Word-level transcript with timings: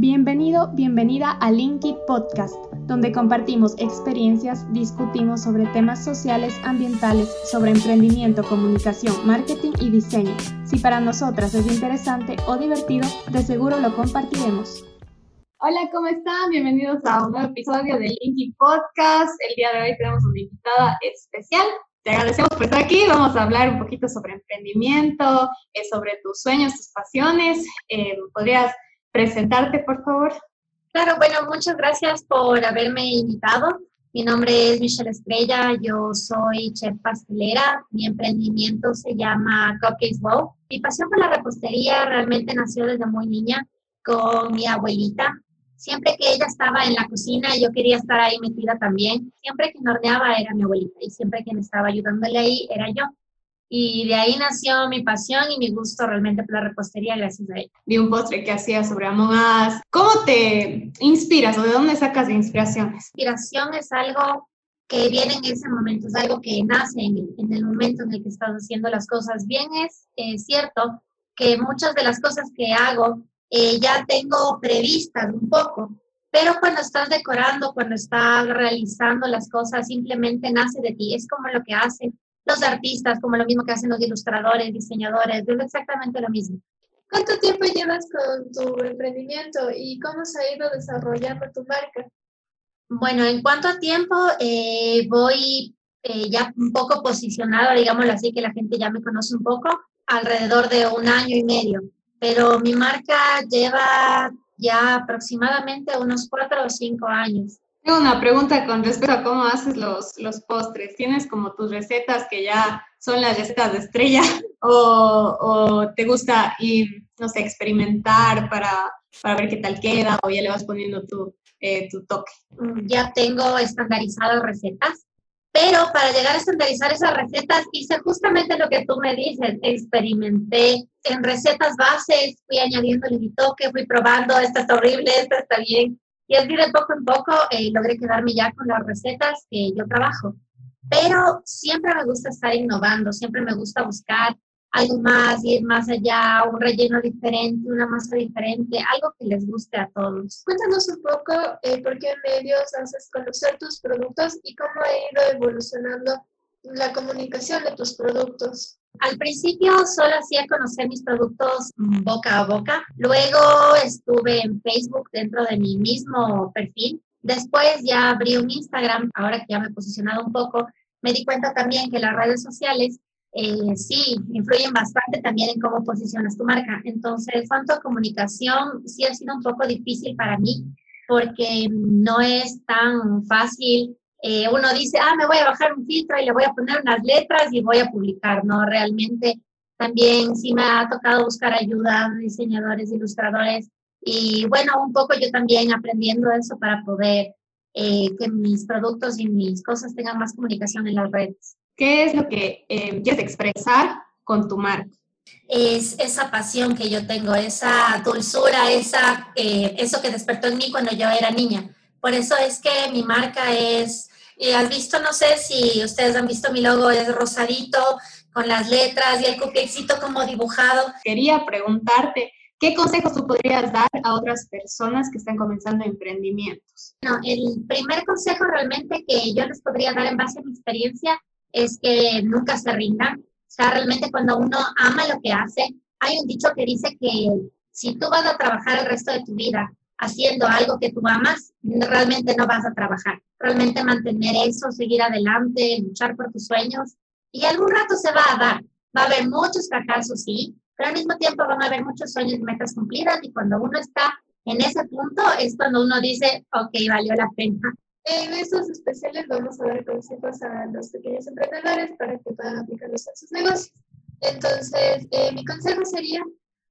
Bienvenido, 0.00 0.70
bienvenida 0.74 1.32
a 1.40 1.50
Linkit 1.50 1.96
Podcast, 2.06 2.54
donde 2.86 3.10
compartimos 3.10 3.74
experiencias, 3.78 4.64
discutimos 4.72 5.42
sobre 5.42 5.66
temas 5.72 6.04
sociales, 6.04 6.54
ambientales, 6.62 7.28
sobre 7.50 7.72
emprendimiento, 7.72 8.44
comunicación, 8.44 9.26
marketing 9.26 9.72
y 9.80 9.90
diseño. 9.90 10.36
Si 10.64 10.78
para 10.78 11.00
nosotras 11.00 11.52
es 11.56 11.66
interesante 11.66 12.36
o 12.46 12.56
divertido, 12.56 13.08
de 13.32 13.42
seguro 13.42 13.80
lo 13.80 13.92
compartiremos. 13.96 14.84
Hola, 15.58 15.90
¿cómo 15.92 16.06
están? 16.06 16.50
Bienvenidos 16.50 17.04
a 17.04 17.26
un 17.26 17.32
nuevo 17.32 17.48
episodio 17.48 17.98
de 17.98 18.16
Linkit 18.20 18.56
Podcast. 18.56 19.34
El 19.48 19.56
día 19.56 19.72
de 19.72 19.80
hoy 19.82 19.96
tenemos 19.96 20.24
una 20.24 20.40
invitada 20.40 20.96
especial. 21.02 21.66
Te 22.04 22.12
agradecemos 22.12 22.50
por 22.50 22.62
estar 22.62 22.84
aquí. 22.84 23.02
Vamos 23.08 23.34
a 23.34 23.42
hablar 23.42 23.70
un 23.70 23.80
poquito 23.80 24.06
sobre 24.06 24.34
emprendimiento, 24.34 25.50
eh, 25.72 25.82
sobre 25.90 26.20
tus 26.22 26.40
sueños, 26.40 26.72
tus 26.76 26.92
pasiones. 26.92 27.66
Eh, 27.88 28.16
¿Podrías 28.32 28.72
presentarte, 29.18 29.80
por 29.80 30.04
favor? 30.04 30.32
Claro, 30.92 31.16
bueno, 31.16 31.50
muchas 31.52 31.76
gracias 31.76 32.22
por 32.22 32.64
haberme 32.64 33.04
invitado. 33.14 33.80
Mi 34.12 34.22
nombre 34.22 34.70
es 34.70 34.80
Michelle 34.80 35.10
Estrella, 35.10 35.72
yo 35.82 36.14
soy 36.14 36.72
chef 36.72 36.94
pastelera, 37.02 37.84
mi 37.90 38.06
emprendimiento 38.06 38.94
se 38.94 39.16
llama 39.16 39.76
Cupcakes 39.82 40.20
Wow. 40.20 40.52
Mi 40.70 40.78
pasión 40.78 41.08
por 41.08 41.18
la 41.18 41.30
repostería 41.30 42.04
realmente 42.04 42.54
nació 42.54 42.86
desde 42.86 43.06
muy 43.06 43.26
niña 43.26 43.66
con 44.04 44.54
mi 44.54 44.66
abuelita. 44.66 45.34
Siempre 45.74 46.14
que 46.16 46.34
ella 46.34 46.46
estaba 46.46 46.84
en 46.84 46.94
la 46.94 47.08
cocina, 47.08 47.48
yo 47.60 47.72
quería 47.72 47.96
estar 47.96 48.20
ahí 48.20 48.38
metida 48.38 48.78
también. 48.78 49.32
Siempre 49.42 49.72
que 49.72 49.80
horneaba 49.80 50.34
era 50.34 50.54
mi 50.54 50.62
abuelita 50.62 51.00
y 51.00 51.10
siempre 51.10 51.42
quien 51.42 51.58
estaba 51.58 51.88
ayudándole 51.88 52.38
ahí 52.38 52.68
era 52.70 52.86
yo. 52.90 53.02
Y 53.68 54.08
de 54.08 54.14
ahí 54.14 54.36
nació 54.38 54.88
mi 54.88 55.02
pasión 55.02 55.44
y 55.50 55.58
mi 55.58 55.70
gusto 55.72 56.06
realmente 56.06 56.42
por 56.42 56.54
la 56.54 56.68
repostería 56.68 57.16
gracias 57.16 57.50
a 57.50 57.58
ella. 57.58 57.70
Vi 57.84 57.98
un 57.98 58.08
postre 58.08 58.42
que 58.42 58.52
hacía 58.52 58.82
sobre 58.82 59.06
amonadas. 59.06 59.82
¿Cómo 59.90 60.10
te 60.24 60.90
inspiras 61.00 61.58
o 61.58 61.62
de 61.62 61.72
dónde 61.72 61.96
sacas 61.96 62.30
inspiraciones? 62.30 63.10
Inspiración 63.14 63.74
es 63.74 63.92
algo 63.92 64.48
que 64.88 65.10
viene 65.10 65.34
en 65.34 65.44
ese 65.44 65.68
momento, 65.68 66.06
es 66.06 66.14
algo 66.14 66.40
que 66.40 66.62
nace 66.64 66.98
en 67.00 67.18
el, 67.18 67.34
en 67.36 67.52
el 67.52 67.64
momento 67.66 68.04
en 68.04 68.14
el 68.14 68.22
que 68.22 68.30
estás 68.30 68.52
haciendo 68.52 68.88
las 68.88 69.06
cosas. 69.06 69.46
Bien 69.46 69.68
es 70.16 70.46
cierto 70.46 71.02
que 71.36 71.56
muchas 71.58 71.94
de 71.94 72.04
las 72.04 72.20
cosas 72.20 72.50
que 72.56 72.72
hago 72.72 73.22
eh, 73.50 73.78
ya 73.80 74.04
tengo 74.06 74.58
previstas 74.60 75.32
un 75.32 75.48
poco, 75.48 75.94
pero 76.30 76.54
cuando 76.60 76.80
estás 76.80 77.08
decorando, 77.08 77.72
cuando 77.72 77.94
estás 77.94 78.46
realizando 78.46 79.26
las 79.28 79.48
cosas, 79.48 79.86
simplemente 79.86 80.50
nace 80.50 80.80
de 80.82 80.92
ti. 80.92 81.14
Es 81.14 81.26
como 81.26 81.48
lo 81.48 81.62
que 81.64 81.74
hacen 81.74 82.18
los 82.48 82.62
artistas, 82.62 83.20
como 83.20 83.36
lo 83.36 83.44
mismo 83.44 83.64
que 83.64 83.72
hacen 83.72 83.90
los 83.90 84.00
ilustradores, 84.00 84.72
diseñadores, 84.72 85.46
es 85.46 85.60
exactamente 85.60 86.20
lo 86.20 86.28
mismo. 86.28 86.58
¿Cuánto 87.10 87.38
tiempo 87.38 87.64
llevas 87.64 88.06
con 88.10 88.52
tu 88.52 88.84
emprendimiento 88.84 89.70
y 89.74 89.98
cómo 90.00 90.24
se 90.24 90.40
ha 90.40 90.56
ido 90.56 90.68
desarrollando 90.70 91.46
tu 91.54 91.64
marca? 91.64 92.06
Bueno, 92.88 93.24
en 93.24 93.42
cuanto 93.42 93.68
a 93.68 93.78
tiempo, 93.78 94.14
eh, 94.40 95.06
voy 95.08 95.74
eh, 96.02 96.30
ya 96.30 96.52
un 96.56 96.72
poco 96.72 97.02
posicionado, 97.02 97.78
digámoslo 97.78 98.12
así, 98.12 98.32
que 98.32 98.40
la 98.40 98.52
gente 98.52 98.78
ya 98.78 98.90
me 98.90 99.02
conoce 99.02 99.36
un 99.36 99.42
poco, 99.42 99.68
alrededor 100.06 100.68
de 100.68 100.86
un 100.86 101.06
año 101.08 101.36
y 101.36 101.44
medio. 101.44 101.82
Pero 102.18 102.60
mi 102.60 102.74
marca 102.74 103.40
lleva 103.48 104.32
ya 104.56 104.96
aproximadamente 104.96 105.96
unos 105.98 106.28
cuatro 106.28 106.64
o 106.64 106.70
cinco 106.70 107.06
años. 107.06 107.58
Tengo 107.88 108.00
una 108.02 108.20
pregunta 108.20 108.66
con 108.66 108.84
respecto 108.84 109.14
a 109.14 109.22
cómo 109.22 109.44
haces 109.44 109.74
los, 109.74 110.18
los 110.18 110.42
postres. 110.42 110.94
¿Tienes 110.94 111.26
como 111.26 111.54
tus 111.54 111.70
recetas 111.70 112.26
que 112.28 112.42
ya 112.42 112.84
son 112.98 113.22
las 113.22 113.38
recetas 113.38 113.72
de 113.72 113.78
estrella 113.78 114.20
o, 114.60 115.38
o 115.40 115.94
te 115.94 116.04
gusta 116.04 116.54
ir, 116.58 117.06
no 117.18 117.30
sé, 117.30 117.40
experimentar 117.40 118.50
para, 118.50 118.92
para, 119.22 119.36
ver 119.36 119.48
qué 119.48 119.56
tal 119.56 119.80
queda 119.80 120.18
o 120.22 120.28
ya 120.28 120.42
le 120.42 120.50
vas 120.50 120.64
poniendo 120.64 121.06
tu, 121.06 121.34
eh, 121.60 121.88
tu 121.90 122.04
toque? 122.04 122.30
Mm, 122.58 122.88
ya 122.88 123.10
tengo 123.14 123.56
estandarizadas 123.56 124.42
recetas, 124.42 125.06
pero 125.50 125.86
para 125.90 126.12
llegar 126.12 126.34
a 126.34 126.40
estandarizar 126.40 126.92
esas 126.92 127.16
recetas 127.16 127.64
hice 127.72 128.00
justamente 128.00 128.58
lo 128.58 128.68
que 128.68 128.84
tú 128.84 128.98
me 129.00 129.16
dices, 129.16 129.56
experimenté 129.62 130.84
en 131.04 131.24
recetas 131.24 131.74
bases, 131.78 132.36
fui 132.46 132.58
añadiendo 132.58 133.08
mi 133.18 133.30
toque, 133.30 133.70
fui 133.70 133.86
probando, 133.86 134.38
esta 134.38 134.60
está 134.60 134.74
horrible, 134.74 135.10
esta 135.18 135.38
está 135.38 135.56
bien, 135.60 135.98
y 136.28 136.36
así 136.36 136.54
de 136.54 136.70
poco 136.72 136.92
en 136.92 137.04
poco 137.04 137.32
eh, 137.50 137.70
logré 137.72 137.98
quedarme 137.98 138.34
ya 138.34 138.52
con 138.52 138.68
las 138.68 138.86
recetas 138.86 139.46
que 139.50 139.72
yo 139.74 139.86
trabajo. 139.86 140.36
Pero 140.88 141.42
siempre 141.44 141.94
me 141.94 142.04
gusta 142.04 142.28
estar 142.28 142.54
innovando, 142.54 143.12
siempre 143.12 143.40
me 143.42 143.54
gusta 143.54 143.82
buscar 143.82 144.36
algo 144.72 144.98
más, 144.98 145.42
ir 145.44 145.64
más 145.64 145.88
allá, 145.88 146.44
un 146.50 146.60
relleno 146.60 147.00
diferente, 147.00 147.70
una 147.70 147.86
masa 147.86 148.16
diferente, 148.16 148.78
algo 148.78 149.14
que 149.18 149.26
les 149.26 149.46
guste 149.46 149.78
a 149.78 149.90
todos. 149.94 150.42
Cuéntanos 150.44 150.88
un 150.88 151.02
poco 151.02 151.32
eh, 151.62 151.82
por 151.82 151.98
qué 151.98 152.14
medios 152.26 152.74
haces 152.80 153.08
conocer 153.10 153.56
tus 153.58 153.80
productos 153.80 154.38
y 154.42 154.54
cómo 154.54 154.80
ha 154.84 155.32
ido 155.32 155.32
evolucionando 155.34 156.12
la 156.62 156.92
comunicación 156.92 157.64
de 157.64 157.72
tus 157.72 157.94
productos. 157.94 158.78
Al 159.00 159.16
principio 159.16 159.86
solo 159.86 160.14
hacía 160.18 160.46
conocer 160.48 160.88
mis 160.88 161.02
productos 161.02 161.72
boca 161.76 162.40
a 162.40 162.46
boca. 162.46 162.84
Luego 162.96 163.76
estuve 163.84 164.40
en 164.40 164.60
Facebook 164.62 165.08
dentro 165.12 165.44
de 165.44 165.56
mi 165.56 165.76
mismo 165.76 166.50
perfil. 166.52 167.00
Después 167.22 167.80
ya 167.82 168.10
abrí 168.10 168.36
un 168.36 168.50
Instagram, 168.50 169.10
ahora 169.14 169.38
que 169.40 169.46
ya 169.50 169.60
me 169.60 169.68
he 169.68 169.72
posicionado 169.72 170.24
un 170.24 170.32
poco, 170.32 170.66
me 171.02 171.12
di 171.12 171.24
cuenta 171.24 171.52
también 171.52 171.90
que 171.90 171.98
las 171.98 172.14
redes 172.14 172.42
sociales 172.42 172.98
eh, 173.32 173.76
sí 173.76 174.16
influyen 174.32 174.72
bastante 174.72 175.20
también 175.22 175.50
en 175.50 175.60
cómo 175.60 175.84
posicionas 175.84 176.36
tu 176.36 176.44
marca. 176.44 176.80
Entonces, 176.84 177.48
cuanto 177.48 177.74
a 177.74 177.80
comunicación, 177.80 178.88
sí 178.88 179.04
ha 179.04 179.14
sido 179.14 179.34
un 179.34 179.42
poco 179.42 179.66
difícil 179.66 180.16
para 180.16 180.38
mí 180.38 180.64
porque 181.06 181.68
no 181.70 182.20
es 182.20 182.64
tan 182.66 183.24
fácil 183.24 183.96
eh, 184.20 184.48
uno 184.48 184.72
dice, 184.72 184.98
ah, 184.98 185.14
me 185.16 185.26
voy 185.26 185.38
a 185.38 185.44
bajar 185.44 185.74
un 185.74 185.86
filtro 185.86 186.18
y 186.18 186.24
le 186.24 186.32
voy 186.32 186.44
a 186.44 186.52
poner 186.52 186.80
unas 186.80 187.02
letras 187.04 187.48
y 187.52 187.62
voy 187.62 187.78
a 187.78 187.86
publicar, 187.86 188.44
¿no? 188.44 188.64
Realmente 188.64 189.40
también 189.76 190.34
sí 190.34 190.52
me 190.52 190.64
ha 190.64 190.88
tocado 190.90 191.24
buscar 191.24 191.54
ayuda 191.54 192.10
de 192.14 192.22
diseñadores, 192.22 192.90
ilustradores 192.90 193.70
y 194.00 194.44
bueno, 194.46 194.72
un 194.84 194.92
poco 194.92 195.14
yo 195.20 195.30
también 195.30 195.72
aprendiendo 195.72 196.30
eso 196.32 196.58
para 196.58 196.82
poder 196.84 197.34
eh, 197.74 198.08
que 198.18 198.28
mis 198.28 198.66
productos 198.66 199.20
y 199.20 199.28
mis 199.28 199.62
cosas 199.62 199.94
tengan 199.94 200.18
más 200.18 200.34
comunicación 200.34 200.88
en 200.88 200.96
las 200.96 201.10
redes. 201.12 201.56
¿Qué 201.76 202.04
es 202.04 202.14
lo 202.14 202.28
que 202.28 202.64
eh, 202.68 203.00
quieres 203.02 203.22
expresar 203.22 204.02
con 204.24 204.48
tu 204.48 204.56
marca? 204.56 204.90
Es 205.46 205.96
esa 206.00 206.30
pasión 206.30 206.74
que 206.74 206.90
yo 206.90 207.06
tengo, 207.06 207.34
esa 207.34 208.02
dulzura, 208.04 208.72
esa, 208.72 209.28
eso 209.36 210.00
que 210.02 210.10
despertó 210.10 210.48
en 210.48 210.56
mí 210.56 210.70
cuando 210.72 210.90
yo 210.92 211.08
era 211.08 211.30
niña. 211.30 211.70
Por 212.00 212.14
eso 212.14 212.36
es 212.36 212.60
que 212.60 212.90
mi 212.92 213.02
marca 213.02 213.52
es 213.52 214.08
y 214.38 214.52
has 214.52 214.68
visto, 214.68 215.00
no 215.00 215.12
sé 215.12 215.36
si 215.36 215.82
ustedes 215.84 216.14
han 216.14 216.28
visto 216.28 216.52
mi 216.52 216.60
logo, 216.60 216.90
es 216.90 217.12
rosadito, 217.12 217.78
con 218.32 218.46
las 218.46 218.70
letras 218.70 219.20
y 219.20 219.24
el 219.24 219.40
cupcakecito 219.40 219.96
como 220.00 220.24
dibujado. 220.24 220.92
Quería 221.02 221.44
preguntarte, 221.44 222.32
¿qué 222.60 222.72
consejos 222.74 223.14
tú 223.14 223.26
podrías 223.26 223.72
dar 223.72 223.88
a 224.04 224.14
otras 224.14 224.46
personas 224.48 225.08
que 225.10 225.18
están 225.18 225.36
comenzando 225.36 225.84
emprendimientos? 225.84 226.94
No, 227.02 227.18
el 227.24 227.64
primer 227.66 228.04
consejo 228.04 228.44
realmente 228.44 229.04
que 229.08 229.34
yo 229.34 229.44
les 229.44 229.60
podría 229.60 229.92
dar 229.92 230.06
en 230.06 230.16
base 230.16 230.38
a 230.38 230.42
mi 230.42 230.52
experiencia 230.52 231.20
es 231.52 231.80
que 231.82 232.22
nunca 232.22 232.56
se 232.56 232.72
rindan. 232.72 233.18
O 233.18 233.50
sea, 233.50 233.70
realmente 233.70 234.10
cuando 234.12 234.38
uno 234.38 234.58
ama 234.76 235.08
lo 235.08 235.20
que 235.20 235.32
hace, 235.32 235.74
hay 235.98 236.18
un 236.18 236.28
dicho 236.28 236.48
que 236.54 236.64
dice 236.64 236.96
que 237.00 237.28
si 237.72 237.96
tú 237.96 238.06
vas 238.08 238.24
a 238.24 238.36
trabajar 238.36 238.78
el 238.78 238.86
resto 238.86 239.10
de 239.10 239.24
tu 239.24 239.34
vida 239.34 239.72
haciendo 239.98 240.46
algo 240.46 240.78
que 240.78 240.92
tú 240.92 241.00
amas, 241.04 241.52
realmente 241.62 242.34
no 242.36 242.46
vas 242.46 242.64
a 242.64 242.72
trabajar. 242.72 243.20
Realmente 243.38 243.82
mantener 243.84 244.48
eso, 244.48 244.70
seguir 244.70 245.02
adelante, 245.02 245.78
luchar 245.82 246.16
por 246.16 246.30
tus 246.32 246.46
sueños 246.46 246.96
y 247.32 247.44
algún 247.44 247.70
rato 247.70 247.96
se 247.96 248.12
va 248.12 248.22
a 248.32 248.38
dar. 248.38 248.64
Va 248.96 249.02
a 249.02 249.06
haber 249.06 249.28
muchos 249.28 249.68
fracasos, 249.68 250.22
sí, 250.22 250.56
pero 250.76 250.88
al 250.90 250.94
mismo 250.94 251.16
tiempo 251.16 251.44
van 251.46 251.62
a 251.62 251.66
haber 251.66 251.84
muchos 251.84 252.12
sueños 252.12 252.38
y 252.38 252.42
metas 252.42 252.74
cumplidas 252.74 253.18
y 253.22 253.32
cuando 253.32 253.60
uno 253.60 253.78
está 253.78 254.14
en 254.44 254.60
ese 254.60 254.84
punto 254.84 255.22
es 255.38 255.56
cuando 255.56 255.82
uno 255.82 256.00
dice, 256.00 256.46
ok, 256.52 256.70
valió 256.88 257.14
la 257.14 257.28
pena. 257.36 257.74
En 258.04 258.32
estos 258.32 258.70
especiales 258.70 259.26
vamos 259.28 259.60
a 259.60 259.66
dar 259.66 259.84
consejos 259.84 260.40
a 260.42 260.66
los 260.72 260.88
pequeños 260.88 261.26
emprendedores 261.26 261.90
para 261.98 262.16
que 262.16 262.32
puedan 262.32 262.58
aplicarlos 262.58 263.06
a 263.06 263.14
sus 263.14 263.30
negocios. 263.32 263.72
Entonces, 264.22 265.06
eh, 265.10 265.32
mi 265.34 265.44
consejo 265.44 265.84
sería 265.84 266.22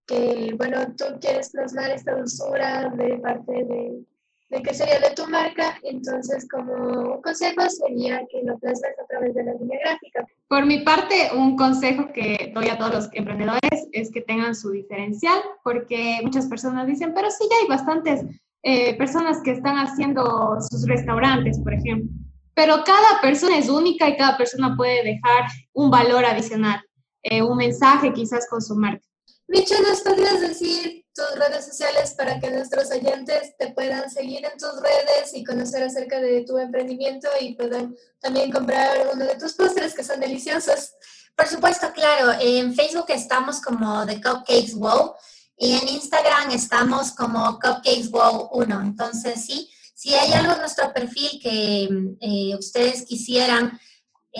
que, 0.07 0.53
bueno, 0.57 0.77
tú 0.97 1.05
quieres 1.19 1.49
plasmar 1.51 1.91
esta 1.91 2.15
dulzura 2.15 2.89
de 2.95 3.17
parte 3.17 3.51
de, 3.51 4.03
de 4.49 4.61
que 4.63 4.73
sería 4.73 4.99
de 4.99 5.13
tu 5.15 5.27
marca, 5.27 5.77
entonces 5.83 6.47
como 6.49 6.73
un 7.15 7.21
consejo 7.21 7.69
sería 7.69 8.25
que 8.31 8.41
lo 8.43 8.57
plasmes 8.57 8.95
a 9.03 9.05
través 9.07 9.35
de 9.35 9.43
la 9.43 9.53
línea 9.53 9.79
gráfica. 9.83 10.25
Por 10.47 10.65
mi 10.65 10.79
parte, 10.79 11.29
un 11.35 11.57
consejo 11.57 12.11
que 12.13 12.51
doy 12.55 12.69
a 12.69 12.77
todos 12.77 12.93
los 12.93 13.09
emprendedores 13.13 13.87
es 13.91 14.11
que 14.11 14.21
tengan 14.21 14.55
su 14.55 14.71
diferencial, 14.71 15.39
porque 15.63 16.19
muchas 16.23 16.47
personas 16.47 16.87
dicen, 16.87 17.13
pero 17.13 17.29
sí, 17.29 17.45
ya 17.49 17.55
hay 17.61 17.67
bastantes 17.67 18.23
eh, 18.63 18.97
personas 18.97 19.41
que 19.43 19.51
están 19.51 19.77
haciendo 19.77 20.57
sus 20.69 20.87
restaurantes, 20.87 21.59
por 21.59 21.73
ejemplo, 21.73 22.09
pero 22.53 22.83
cada 22.85 23.21
persona 23.21 23.57
es 23.57 23.69
única 23.69 24.07
y 24.07 24.15
cada 24.15 24.37
persona 24.37 24.75
puede 24.75 25.03
dejar 25.03 25.45
un 25.73 25.91
valor 25.91 26.25
adicional, 26.25 26.81
eh, 27.23 27.41
un 27.41 27.57
mensaje 27.57 28.13
quizás 28.13 28.47
con 28.49 28.61
su 28.61 28.75
marca. 28.75 29.03
Micho, 29.47 29.75
¿nos 29.81 30.01
podrías 30.01 30.41
decir 30.41 31.05
tus 31.15 31.39
redes 31.39 31.65
sociales 31.65 32.13
para 32.17 32.39
que 32.39 32.51
nuestros 32.51 32.91
oyentes 32.91 33.55
te 33.57 33.71
puedan 33.71 34.09
seguir 34.09 34.45
en 34.45 34.57
tus 34.57 34.81
redes 34.81 35.33
y 35.33 35.43
conocer 35.43 35.83
acerca 35.83 36.19
de 36.19 36.41
tu 36.41 36.57
emprendimiento 36.57 37.29
y 37.39 37.55
puedan 37.55 37.95
también 38.19 38.51
comprar 38.51 39.09
uno 39.13 39.25
de 39.25 39.35
tus 39.35 39.53
postres 39.53 39.93
que 39.93 40.03
son 40.03 40.19
deliciosos. 40.19 40.91
Por 41.33 41.47
supuesto, 41.47 41.91
claro. 41.93 42.33
En 42.41 42.75
Facebook 42.75 43.05
estamos 43.07 43.61
como 43.61 44.05
The 44.05 44.21
Cupcakes 44.21 44.75
Wow 44.75 45.13
y 45.57 45.77
en 45.77 45.87
Instagram 45.87 46.51
estamos 46.51 47.11
como 47.13 47.57
Cupcakes 47.59 48.09
Wow 48.11 48.49
1. 48.51 48.81
Entonces, 48.81 49.45
sí, 49.45 49.69
si 49.95 50.13
hay 50.13 50.33
algo 50.33 50.53
en 50.53 50.59
nuestro 50.59 50.93
perfil 50.93 51.39
que 51.41 51.89
eh, 52.19 52.55
ustedes 52.55 53.03
quisieran 53.05 53.79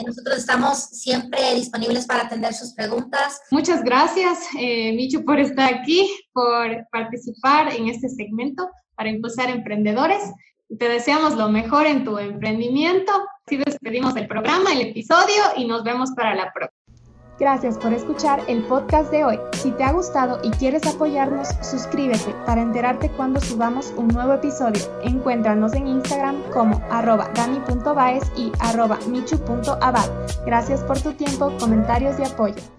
nosotros 0.03 0.37
estamos 0.37 0.77
siempre 0.77 1.55
disponibles 1.55 2.05
para 2.05 2.23
atender 2.23 2.53
sus 2.53 2.73
preguntas. 2.73 3.41
Muchas 3.51 3.83
gracias, 3.83 4.39
eh, 4.59 4.93
Michu, 4.93 5.23
por 5.23 5.39
estar 5.39 5.73
aquí, 5.73 6.09
por 6.33 6.87
participar 6.91 7.73
en 7.73 7.87
este 7.87 8.09
segmento 8.09 8.69
para 8.95 9.09
impulsar 9.09 9.49
emprendedores. 9.49 10.21
Te 10.77 10.89
deseamos 10.89 11.35
lo 11.35 11.49
mejor 11.49 11.85
en 11.85 12.03
tu 12.03 12.17
emprendimiento. 12.17 13.11
Así 13.45 13.57
despedimos 13.57 14.15
el 14.17 14.27
programa, 14.27 14.73
el 14.73 14.81
episodio 14.81 15.43
y 15.55 15.65
nos 15.65 15.83
vemos 15.83 16.11
para 16.11 16.35
la 16.35 16.51
próxima. 16.51 16.76
Gracias 17.39 17.77
por 17.77 17.93
escuchar 17.93 18.41
el 18.47 18.63
podcast 18.63 19.11
de 19.11 19.23
hoy. 19.23 19.39
Si 19.53 19.71
te 19.71 19.83
ha 19.83 19.91
gustado 19.91 20.39
y 20.43 20.49
quieres 20.51 20.87
apoyarnos, 20.87 21.49
suscríbete 21.61 22.33
para 22.45 22.61
enterarte 22.61 23.11
cuando 23.11 23.39
subamos 23.39 23.93
un 23.95 24.07
nuevo 24.07 24.33
episodio. 24.33 24.81
Encuéntranos 25.03 25.73
en 25.73 25.87
Instagram 25.87 26.41
como 26.51 26.81
arroba 26.89 27.29
dani.baez 27.35 28.23
y 28.35 28.51
arroba 28.59 28.97
michu.abad. 29.07 30.09
Gracias 30.45 30.81
por 30.81 30.99
tu 30.99 31.13
tiempo, 31.13 31.53
comentarios 31.59 32.19
y 32.19 32.23
apoyo. 32.23 32.76